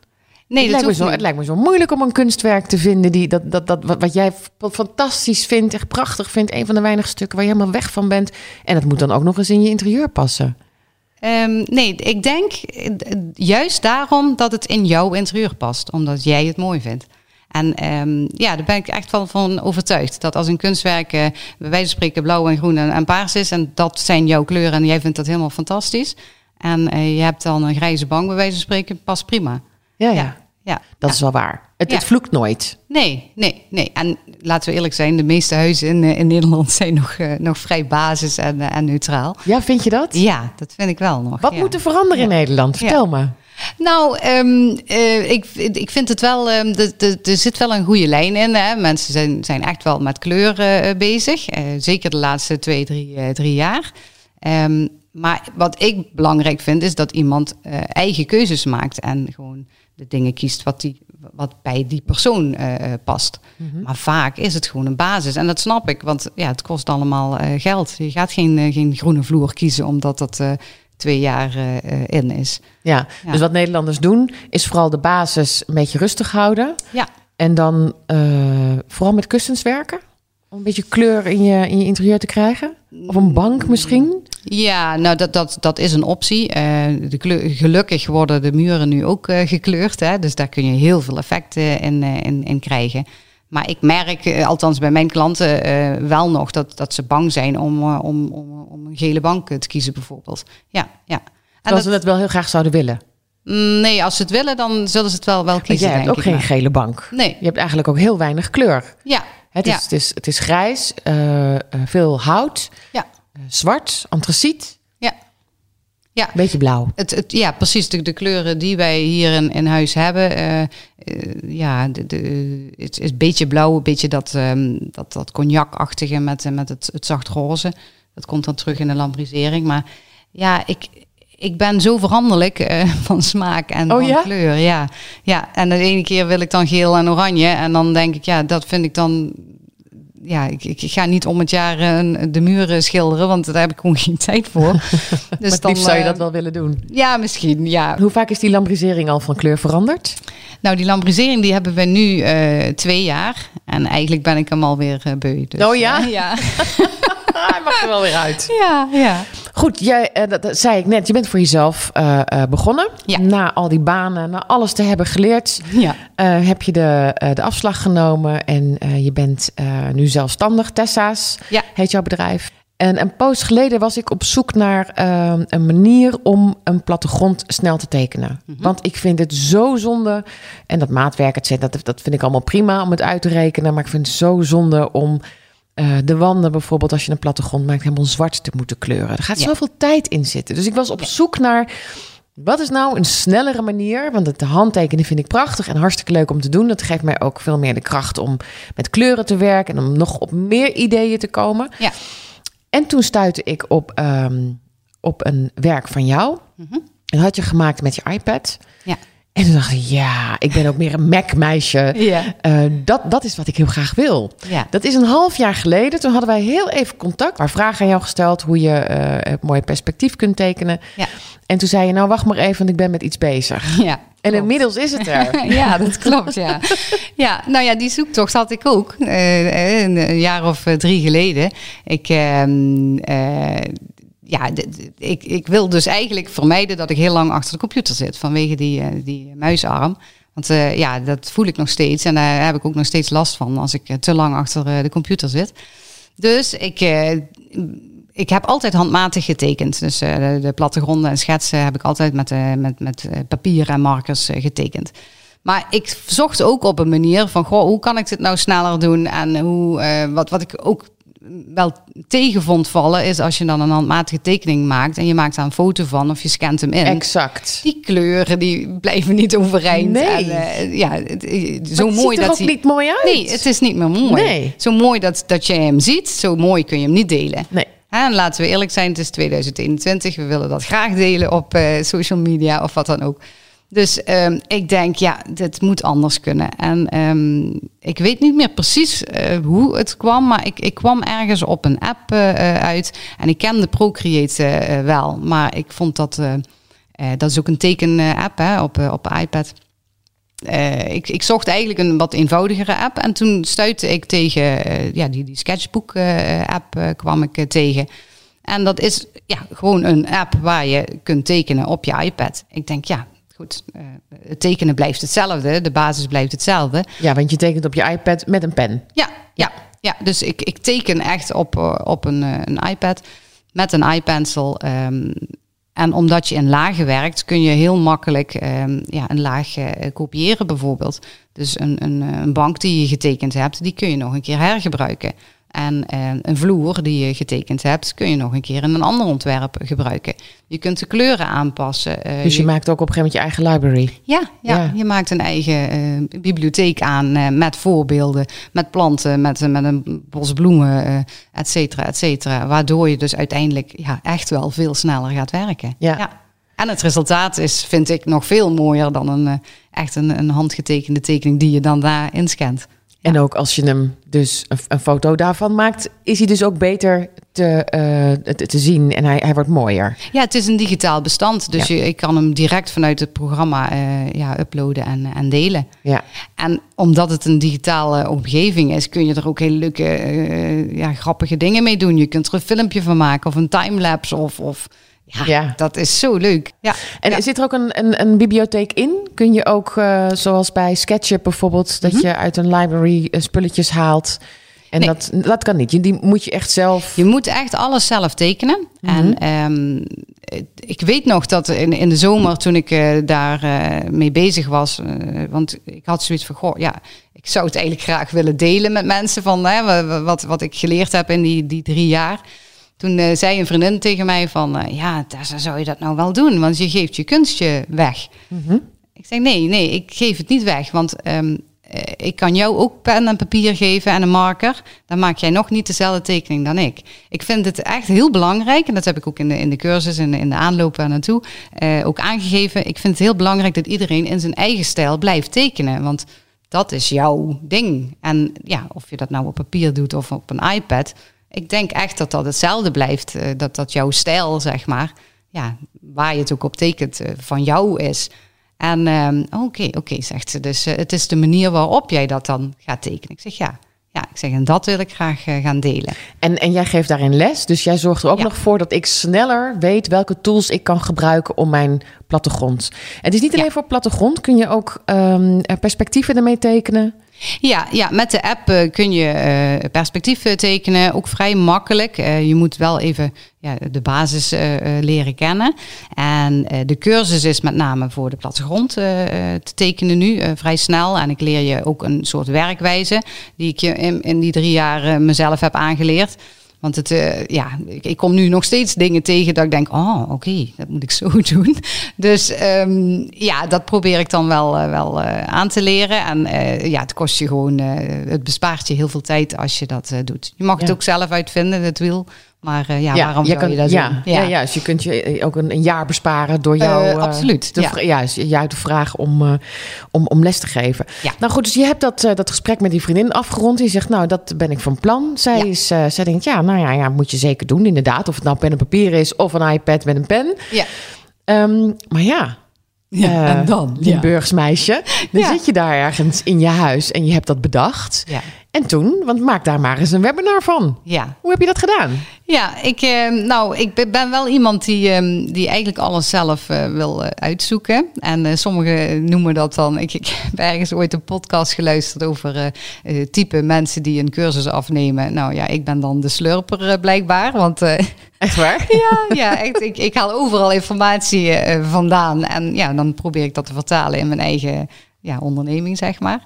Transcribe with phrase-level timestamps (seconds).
[0.48, 1.12] Nee, het, dat lijkt me zo, niet.
[1.12, 4.02] het lijkt me zo moeilijk om een kunstwerk te vinden die dat, dat, dat, wat,
[4.02, 4.32] wat jij
[4.72, 6.54] fantastisch vindt, echt prachtig vindt.
[6.54, 8.32] Een van de weinige stukken waar je helemaal weg van bent.
[8.64, 10.58] En het moet dan ook nog eens in je interieur passen.
[11.20, 12.92] Ehm, nee, ik denk eh,
[13.34, 17.06] juist daarom dat het in jouw interieur past, omdat jij het mooi vindt.
[17.52, 20.22] En ehm, ja, daar ben ik echt wel van overtuigd.
[20.22, 21.26] Dat als een kunstwerk, eh,
[21.58, 24.44] bij wijze van spreken, blauw en groen en, en paars is, en dat zijn jouw
[24.44, 26.16] kleuren en jij vindt dat helemaal fantastisch.
[26.58, 29.62] En eh, je hebt dan een grijze bank, bij wijze van spreken, past prima.
[29.96, 30.16] Ja, ja.
[30.16, 30.82] Ja, ja.
[30.98, 31.16] dat ja.
[31.16, 31.70] is wel waar.
[31.78, 32.78] Het, vloekt nooit.
[32.88, 33.92] Nee, nee, nee.
[33.94, 37.58] En laten we eerlijk zijn, de meeste huizen in, eh, in Nederland zijn nog, nog
[37.58, 39.36] vrij basis en, en neutraal.
[39.44, 40.16] Ja, vind je dat?
[40.16, 41.42] Ja, dat vind ik wel nog.
[41.42, 42.78] Wat moet er veranderen in Nederland?
[42.78, 43.28] Vertel me.
[43.78, 47.86] Nou, ehm, eh, ik, ik vind het wel, ehm, de- de- er zit wel een
[47.86, 48.56] goede lijn in.
[48.56, 48.76] Hè.
[48.76, 51.48] Mensen zijn, zijn echt wel met kleur eh, bezig.
[51.50, 53.92] Eh, zeker de laatste twee, drie, drie jaar.
[54.40, 57.54] Ehm, maar wat ik belangrijk vind, is dat iemand
[57.88, 59.00] eigen keuzes maakt.
[59.00, 61.02] En gewoon de dingen kiest wat, die,
[61.34, 62.56] wat bij die persoon
[63.04, 63.40] past.
[63.84, 65.36] Maar vaak is het gewoon een basis.
[65.36, 67.96] En dat snap ik, want ja, het kost allemaal geld.
[67.98, 70.40] Je gaat geen, geen groene vloer kiezen omdat dat
[71.02, 72.60] twee jaar eh, eh, in is.
[72.82, 73.08] Ja.
[73.26, 73.32] Ja.
[73.32, 76.76] dus wat Nederlanders doen, is vooral de basis een beetje rustig houden.
[76.90, 77.08] Ja.
[77.36, 78.18] En dan eh,
[78.88, 80.00] vooral met kussens werken.
[80.50, 82.74] Om een beetje kleur in je, in je interieur te krijgen.
[83.08, 84.28] Of een bank misschien.
[84.44, 86.48] Ja, nou dat, dat, dat is een optie.
[87.10, 90.00] De kleur, gelukkig worden de muren nu ook gekleurd.
[90.00, 90.20] Hè?
[90.20, 93.06] Dus daar kun je heel veel effecten in, in, in krijgen.
[93.52, 97.32] Maar ik merk, eh, althans bij mijn klanten, eh, wel nog dat, dat ze bang
[97.32, 100.44] zijn om, eh, om, om, om een gele bank te kiezen bijvoorbeeld.
[100.68, 101.22] Ja, ja.
[101.62, 103.00] En dat- ze dat wel heel graag zouden willen.
[103.44, 105.88] Mm, nee, als ze het willen, dan zullen ze het wel, wel kiezen.
[105.88, 106.42] jij hebt ook geen maar.
[106.42, 107.08] gele bank.
[107.12, 108.96] Nee, Je hebt eigenlijk ook heel weinig kleur.
[109.04, 109.80] ja, Het is, Ja.
[109.82, 110.94] het is, het is grijs,
[111.86, 113.06] veel hout, ja,
[113.48, 114.80] zwart, antraciet,
[116.14, 116.30] ja.
[116.34, 116.88] Beetje blauw.
[116.96, 117.90] Het, het, ja, precies.
[117.90, 120.36] De, de kleuren die wij hier in, in huis hebben.
[120.36, 120.68] eh, eh,
[121.48, 126.20] ja, de, de, het is een beetje blauw, een beetje dat, ehm, dat, dat cognacachtige
[126.20, 127.74] met, eh, met het, het zacht roze.
[128.14, 129.66] Dat komt dan terug in de lambrisering.
[129.66, 129.86] Maar
[130.32, 130.88] ja, ik,
[131.36, 134.22] ik ben zo veranderlijk van smaak en Oh van ja?
[134.22, 134.56] kleur.
[134.56, 134.90] Ja.
[135.24, 137.48] ja, en de ene keer wil ik dan geel en oranje.
[137.48, 139.34] En dan denk ik, ja, dat vind ik dan
[140.24, 143.72] ja, ik, ik ga niet om het jaar eh, de muren schilderen, want daar heb
[143.72, 144.74] ik gewoon geen tijd voor.
[145.40, 146.84] Dus dan zou je eh, dat wel willen doen.
[146.92, 147.96] Ja, misschien, ja.
[148.00, 150.14] Hoe vaak is die lambrisering al van kleur veranderd?
[150.60, 153.50] Nou, die lambrisering die hebben we nu eh, twee jaar.
[153.66, 155.46] En eigenlijk ben ik hem alweer eh beu.
[155.48, 156.00] Dus, Oh ja?
[156.06, 156.34] eh, ja.
[157.52, 158.48] Hij mag er wel weer uit.
[158.60, 159.24] ja, ja.
[159.54, 162.90] Goed, jij, eh, dat, dat zei ik net, je bent voor jezelf eh, eh, begonnen.
[163.06, 163.20] Ja.
[163.20, 167.82] Na al die banen, na alles te hebben geleerd, Ja, heb je de, de afslag
[167.82, 169.50] genomen en je bent
[169.94, 170.72] nu zelfstandig.
[170.72, 171.62] Tessa's Ja.
[171.74, 172.52] heet jouw bedrijf.
[172.78, 174.92] En een poos geleden was ik op zoek naar
[175.50, 178.42] een manier om een plattegrond snel te tekenen.
[178.58, 180.24] Want ik vind het zo zonde.
[180.66, 183.30] En dat maatwerk, et cetera, dat, dat vind ik allemaal prima om het uit te
[183.30, 183.74] rekenen.
[183.74, 185.20] Maar ik vind het zo zonde om
[185.74, 189.18] eh, de wanden bijvoorbeeld, als je een plattegrond maakt, helemaal zwart te moeten kleuren.
[189.18, 189.48] Er gaat Ja.
[189.48, 190.56] zoveel tijd in zitten.
[190.56, 191.72] Dus ik was op zoek naar.
[192.34, 194.12] Wat is nou een snellere manier?
[194.12, 196.68] Want het handtekenen vind ik prachtig en hartstikke leuk om te doen.
[196.68, 198.38] Dat geeft mij ook veel meer de kracht om
[198.76, 201.70] met kleuren te werken en om nog op meer ideeën te komen.
[201.80, 201.92] Ja.
[202.70, 204.50] En toen stuitte ik op, ehm,
[205.02, 206.38] op een werk van jou.
[206.70, 208.58] En dat had je gemaakt met je iPad.
[208.84, 208.98] Ja.
[209.34, 211.94] En toen dacht ik, ja, ik ben ook meer een Mac-meisje.
[212.12, 212.24] Ja.
[212.42, 214.32] Eh, dat, dat is wat ik heel graag wil.
[214.50, 214.68] Ja.
[214.70, 216.00] Dat is een half jaar geleden.
[216.00, 217.38] Toen hadden wij heel even contact.
[217.38, 220.80] Waar vragen aan jou gesteld hoe je eh, een mooi perspectief kunt tekenen.
[220.96, 221.08] Ja.
[221.46, 223.78] En toen zei je, nou wacht maar even, want ik ben met iets bezig.
[223.84, 224.00] Ja.
[224.22, 225.46] En inmiddels is het er.
[225.60, 226.60] ja, dat klopt, ja.
[227.16, 228.96] Ja, nou ja, die zoektocht had ik ook.
[229.00, 231.52] eh, een, jaar of drie geleden.
[231.84, 233.56] Ik, ehm, eh,
[234.32, 234.50] ja,
[234.98, 238.18] ik, ik wil dus eigenlijk vermijden dat ik heel lang achter de computer zit.
[238.18, 239.98] Vanwege die, eh, die muisarm.
[240.34, 242.06] Want eh, ja, dat voel ik nog steeds.
[242.06, 244.84] En daar heb ik ook nog steeds last van als ik eh, te lang achter
[244.84, 245.54] de computer zit.
[246.16, 246.80] Dus ik,
[248.12, 249.80] ik heb altijd handmatig getekend.
[249.80, 254.30] Dus de, de plattegronden en schetsen heb ik altijd met, met, met papier en markers
[254.34, 254.92] getekend.
[255.42, 258.80] Maar ik zocht ook op een manier van, goh, hoe kan ik dit nou sneller
[258.80, 259.06] doen?
[259.06, 260.86] En hoe, wat, wat ik ook
[261.54, 261.72] wel
[262.08, 265.46] tegen vond vallen, is als je dan een handmatige tekening maakt en je maakt daar
[265.46, 266.86] een foto van of je scant hem in.
[266.86, 267.60] Exact.
[267.64, 269.92] Die kleuren die blijven niet overeind.
[269.92, 270.04] Nee.
[270.06, 273.04] En, eh, ja, het- eh, zo het mooi ziet er dat ook niet mooi uit.
[273.04, 274.24] Nee, het is niet meer mooi.
[274.24, 274.54] Nee.
[274.58, 277.46] Zo mooi dat, dat je hem ziet, zo mooi kun je hem niet delen.
[277.50, 277.66] Nee.
[277.90, 280.16] Hè, En laten we eerlijk zijn, het is 2021.
[280.16, 283.20] We willen dat graag delen op eh, social media of wat dan ook.
[283.74, 286.50] Dus ehm, ik denk, ja, dit moet anders kunnen.
[286.50, 291.02] En ehm, ik weet niet meer precies eh, hoe het kwam, maar ik, ik kwam
[291.02, 293.00] ergens op een app eh, eh, uit.
[293.18, 296.22] En ik kende Procreate wel, maar ik vond dat,
[297.18, 299.54] dat is ook een teken-app op, op iPad.
[300.88, 302.98] Ik, ik zocht eigenlijk een wat eenvoudigere app.
[302.98, 304.44] En toen stuitte ik tegen
[304.94, 307.88] ja, die, die sketchbook-app kwam ik tegen.
[308.42, 312.44] En dat is ja, gewoon een app waar je kunt tekenen op je iPad.
[312.50, 313.08] Ik denk, ja,
[313.42, 313.82] goed, eh,
[314.28, 315.62] het tekenen blijft hetzelfde.
[315.62, 316.86] De basis blijft hetzelfde.
[317.00, 318.84] Ja, want je tekent op je iPad met een pen.
[318.94, 319.96] Ja, ja, ja.
[320.04, 323.02] dus ik, ik teken echt op, eh, op een, eh, een iPad
[323.54, 324.60] met een iPencil.
[324.60, 325.12] ehm,
[325.74, 329.54] en omdat je in lagen werkt, kun je heel makkelijk ehm, ja, een laag
[329.94, 331.00] kopiëren bijvoorbeeld.
[331.34, 334.38] Dus een, een, een bank die je getekend hebt, die kun je nog een keer
[334.38, 335.14] hergebruiken.
[335.52, 338.82] En eh, een vloer die je getekend hebt, kun je nog een keer in een
[338.82, 340.14] ander ontwerp gebruiken.
[340.48, 342.04] Je kunt de kleuren aanpassen.
[342.04, 344.00] eh, Dus je maakt ook op een gegeven moment je eigen library.
[344.04, 344.72] ja, ja, Ja.
[344.76, 350.34] je maakt een eigen eh, bibliotheek aan met voorbeelden, met planten, met, met een bos
[350.34, 352.48] bloemen, et cetera, et cetera.
[352.48, 355.76] Waardoor je dus uiteindelijk ja, echt wel veel sneller gaat werken.
[355.80, 356.10] Ja.
[356.56, 361.00] En het resultaat is, vind ik, nog veel mooier dan een, echt een, een handgetekende
[361.00, 362.68] tekening die je dan daar inscant.
[363.02, 366.58] En ook als je hem dus een, een foto daarvan maakt, is hij dus ook
[366.58, 369.98] beter te, eh, te, te zien en hij, hij wordt mooier.
[370.12, 371.76] Ja, het is een digitaal bestand, dus Ja.
[371.76, 375.68] je, ik kan hem direct vanuit het programma eh, ja, uploaden en, en delen.
[375.82, 376.04] Ja,
[376.36, 380.94] En omdat het een digitale omgeving is, kun je er ook hele leuke, eh, ja,
[380.94, 381.98] grappige dingen mee doen.
[381.98, 384.68] Je kunt er een filmpje van maken of een timelapse of, of
[385.12, 385.54] ja, Ja.
[385.56, 386.52] dat is zo leuk.
[386.60, 387.22] Ja, en ja.
[387.22, 389.08] zit er ook een, een, een bibliotheek in?
[389.16, 393.70] Kun je ook, eh, zoals bij SketchUp bijvoorbeeld, dat je uit een library eh, spulletjes
[393.70, 394.18] haalt?
[394.70, 394.88] En Nee.
[394.90, 395.72] dat, dat kan niet.
[395.72, 396.96] Je- Die moet je echt zelf.
[396.96, 398.68] Je moet echt alles zelf tekenen.
[398.82, 398.96] Mhm.
[398.96, 399.78] En ehm,
[400.56, 403.40] ik weet nog dat in, in de zomer, toen ik eh, daar
[403.92, 404.80] mee bezig was,
[405.30, 406.74] want ik had zoiets van, goh, ja,
[407.14, 410.92] ik zou het eigenlijk graag willen delen met mensen van hè, wat, wat ik geleerd
[410.92, 412.20] heb in die, die drie jaar.
[412.82, 415.96] Toen eh, zei een vriendin tegen mij van, eh, ja, Tessa, zou je dat nou
[415.96, 416.40] wel doen?
[416.40, 418.08] Want je geeft je kunstje weg.
[418.28, 418.58] Mhm.
[418.94, 420.72] Ik zeg nee, nee, ik geef het niet weg.
[420.72, 424.64] Want ehm, eh, ik kan jou ook pen en papier geven en een marker.
[424.86, 426.82] Dan maak jij nog niet dezelfde tekening dan ik.
[427.10, 428.68] Ik vind het echt heel belangrijk.
[428.68, 430.78] En dat heb ik ook in de, in de cursus en in, in de aanloop
[430.78, 432.68] naartoe eh, ook aangegeven.
[432.68, 435.84] Ik vind het heel belangrijk dat iedereen in zijn eigen stijl blijft tekenen.
[435.84, 436.06] Want
[436.48, 437.98] dat is jouw ding.
[438.02, 440.94] En ja, of je dat nou op papier doet of op een iPad.
[441.32, 443.16] Ik denk echt dat dat hetzelfde blijft.
[443.16, 444.94] eh, dat dat jouw stijl, zeg maar.
[445.30, 448.10] Ja, waar je het ook op tekent, eh, van jou is.
[448.58, 450.40] En ehm, oké, oké, zegt ze.
[450.40, 453.10] Dus eh, het is de manier waarop jij dat dan gaat tekenen.
[453.16, 453.60] Ik zeg ja.
[453.94, 455.94] Ja, ik zeg en dat wil ik graag gaan delen.
[456.20, 457.46] En, en jij geeft daarin les.
[457.46, 458.24] Dus jij zorgt er ook Ja.
[458.24, 462.70] nog voor dat ik sneller weet welke tools ik kan gebruiken om mijn plattegrond.
[463.02, 463.38] Het is niet Ja.
[463.40, 464.22] alleen voor plattegrond.
[464.22, 466.94] Kun je ook ehm, perspectieven ermee tekenen?
[467.40, 469.14] Ja, ja, met de app eh, kun je
[469.64, 471.96] uh, perspectief eh, tekenen, ook vrij makkelijk.
[471.96, 474.34] je moet wel even ja, de basis
[474.82, 475.54] leren kennen.
[475.94, 480.98] En de cursus is met name voor de plattegrond te tekenen nu, vrij snel.
[480.98, 483.02] En ik leer je ook een soort werkwijze
[483.36, 486.16] die ik je in, in die drie jaar mezelf heb aangeleerd.
[486.62, 490.12] Want het, uh, ja, ik, kom nu nog steeds dingen tegen dat ik denk, oh,
[490.12, 491.56] oké, dat moet ik zo doen.
[491.96, 496.06] Dus um, ja, dat probeer ik dan wel, uh, wel uh, aan te leren.
[496.06, 496.20] En
[496.70, 500.34] ja, het kost je gewoon, het bespaart je heel veel tijd als je dat doet.
[500.36, 500.62] Je mag ja.
[500.62, 502.06] het ook zelf uitvinden, het wiel.
[502.42, 504.14] Maar uh, ja, ja, waarom je zou kan, je dat ja, doen?
[504.14, 504.22] Ja.
[504.22, 506.86] ja, dus je kunt je ook een, een jaar besparen door jou...
[506.86, 508.04] Uh, absoluut, de, ja.
[508.04, 509.34] jou te vragen om, uh,
[509.92, 510.86] om, om les te geven.
[511.02, 511.12] Ja.
[511.20, 513.58] Nou goed, dus je hebt dat, dat gesprek met die vriendin afgerond.
[513.58, 515.12] Die zegt, nou, dat ben ik van plan.
[515.16, 518.08] Zij, is, zij denkt, ja, nou ja, ja, moet je zeker doen, inderdaad.
[518.08, 520.36] Of het nou pen en papier is of een iPad met een pen.
[520.52, 520.66] Ja.
[521.26, 522.38] Um, maar ja,
[522.88, 523.78] ja, en dan?
[523.80, 524.84] Limburgs meisje.
[525.12, 528.04] Dan zit je daar ergens in je huis en je hebt dat bedacht.
[528.08, 528.22] Ja.
[528.52, 530.80] En toen, want maak daar maar eens een webinar van.
[530.84, 531.16] Ja.
[531.22, 532.00] Hoe heb je dat gedaan?
[532.24, 536.66] Ja, ik, eh, nou, ik ben wel iemand die, eh, die eigenlijk alles zelf uh,
[536.66, 537.88] wil uitzoeken.
[538.00, 539.80] En uh, sommigen noemen dat dan.
[539.80, 542.52] Ik, ik heb ergens ooit een podcast geluisterd over
[543.12, 545.14] type mensen die een cursus afnemen.
[545.14, 547.32] Nou ja, ik ben dan de slurper blijkbaar.
[547.32, 547.62] Want,
[548.18, 548.66] echt waar?
[548.90, 551.34] ja, ja echt, ik, ik haal overal informatie
[551.70, 552.24] vandaan.
[552.24, 556.26] En ja, dan probeer ik dat te vertalen in mijn eigen ja, onderneming, zeg maar.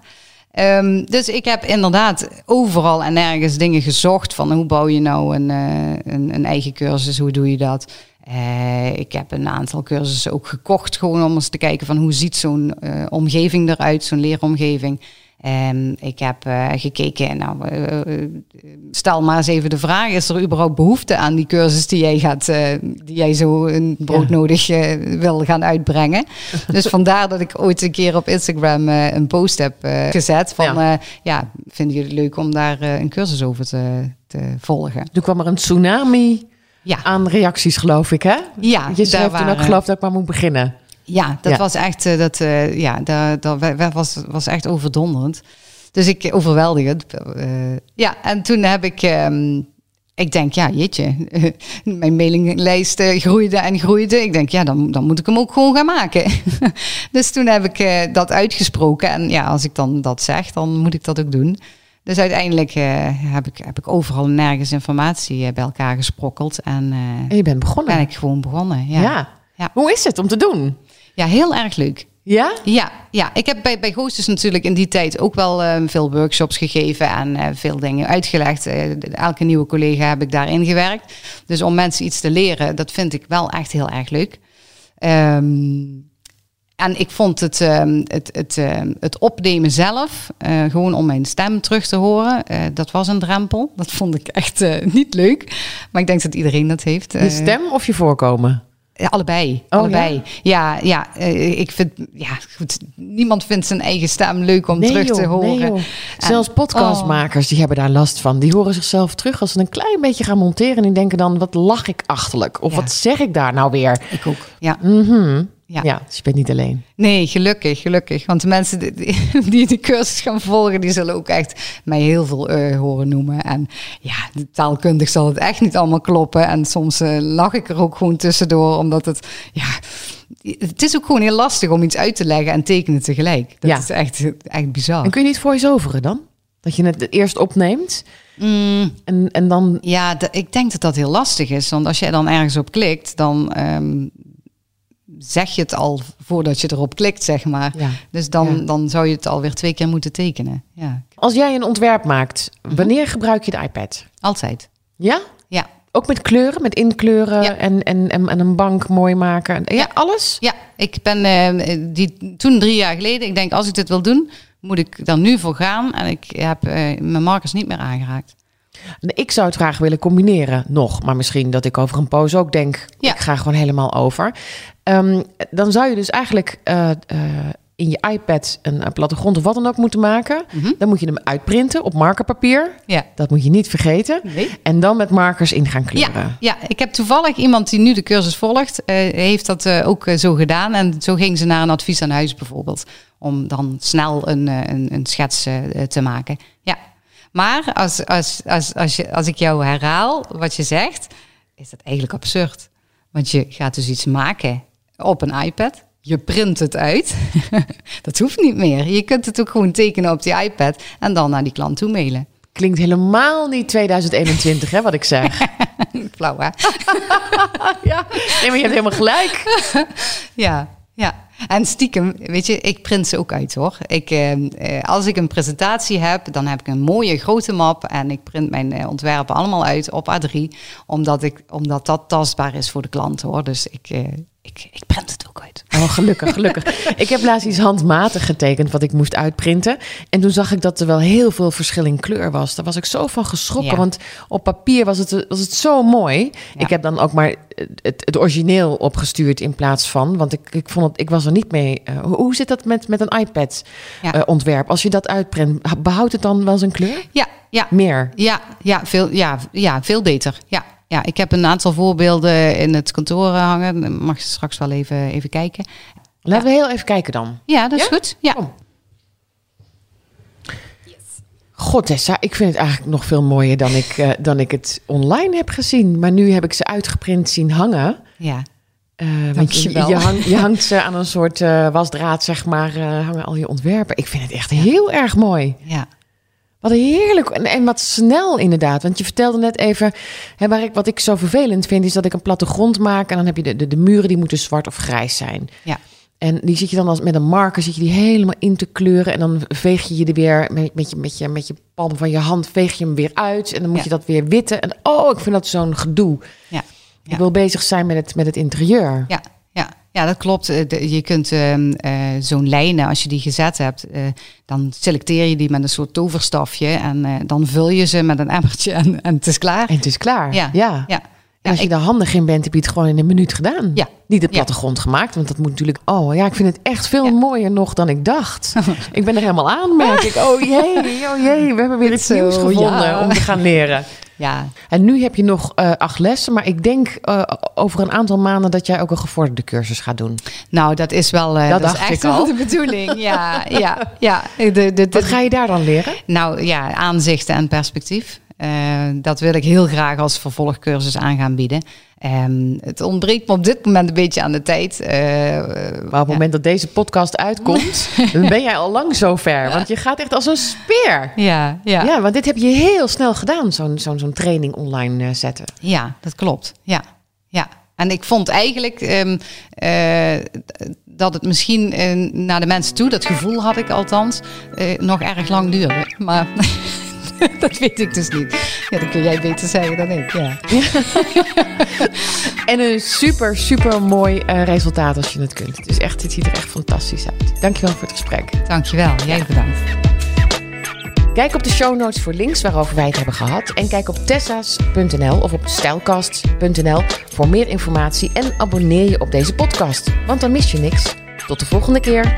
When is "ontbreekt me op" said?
352.82-353.43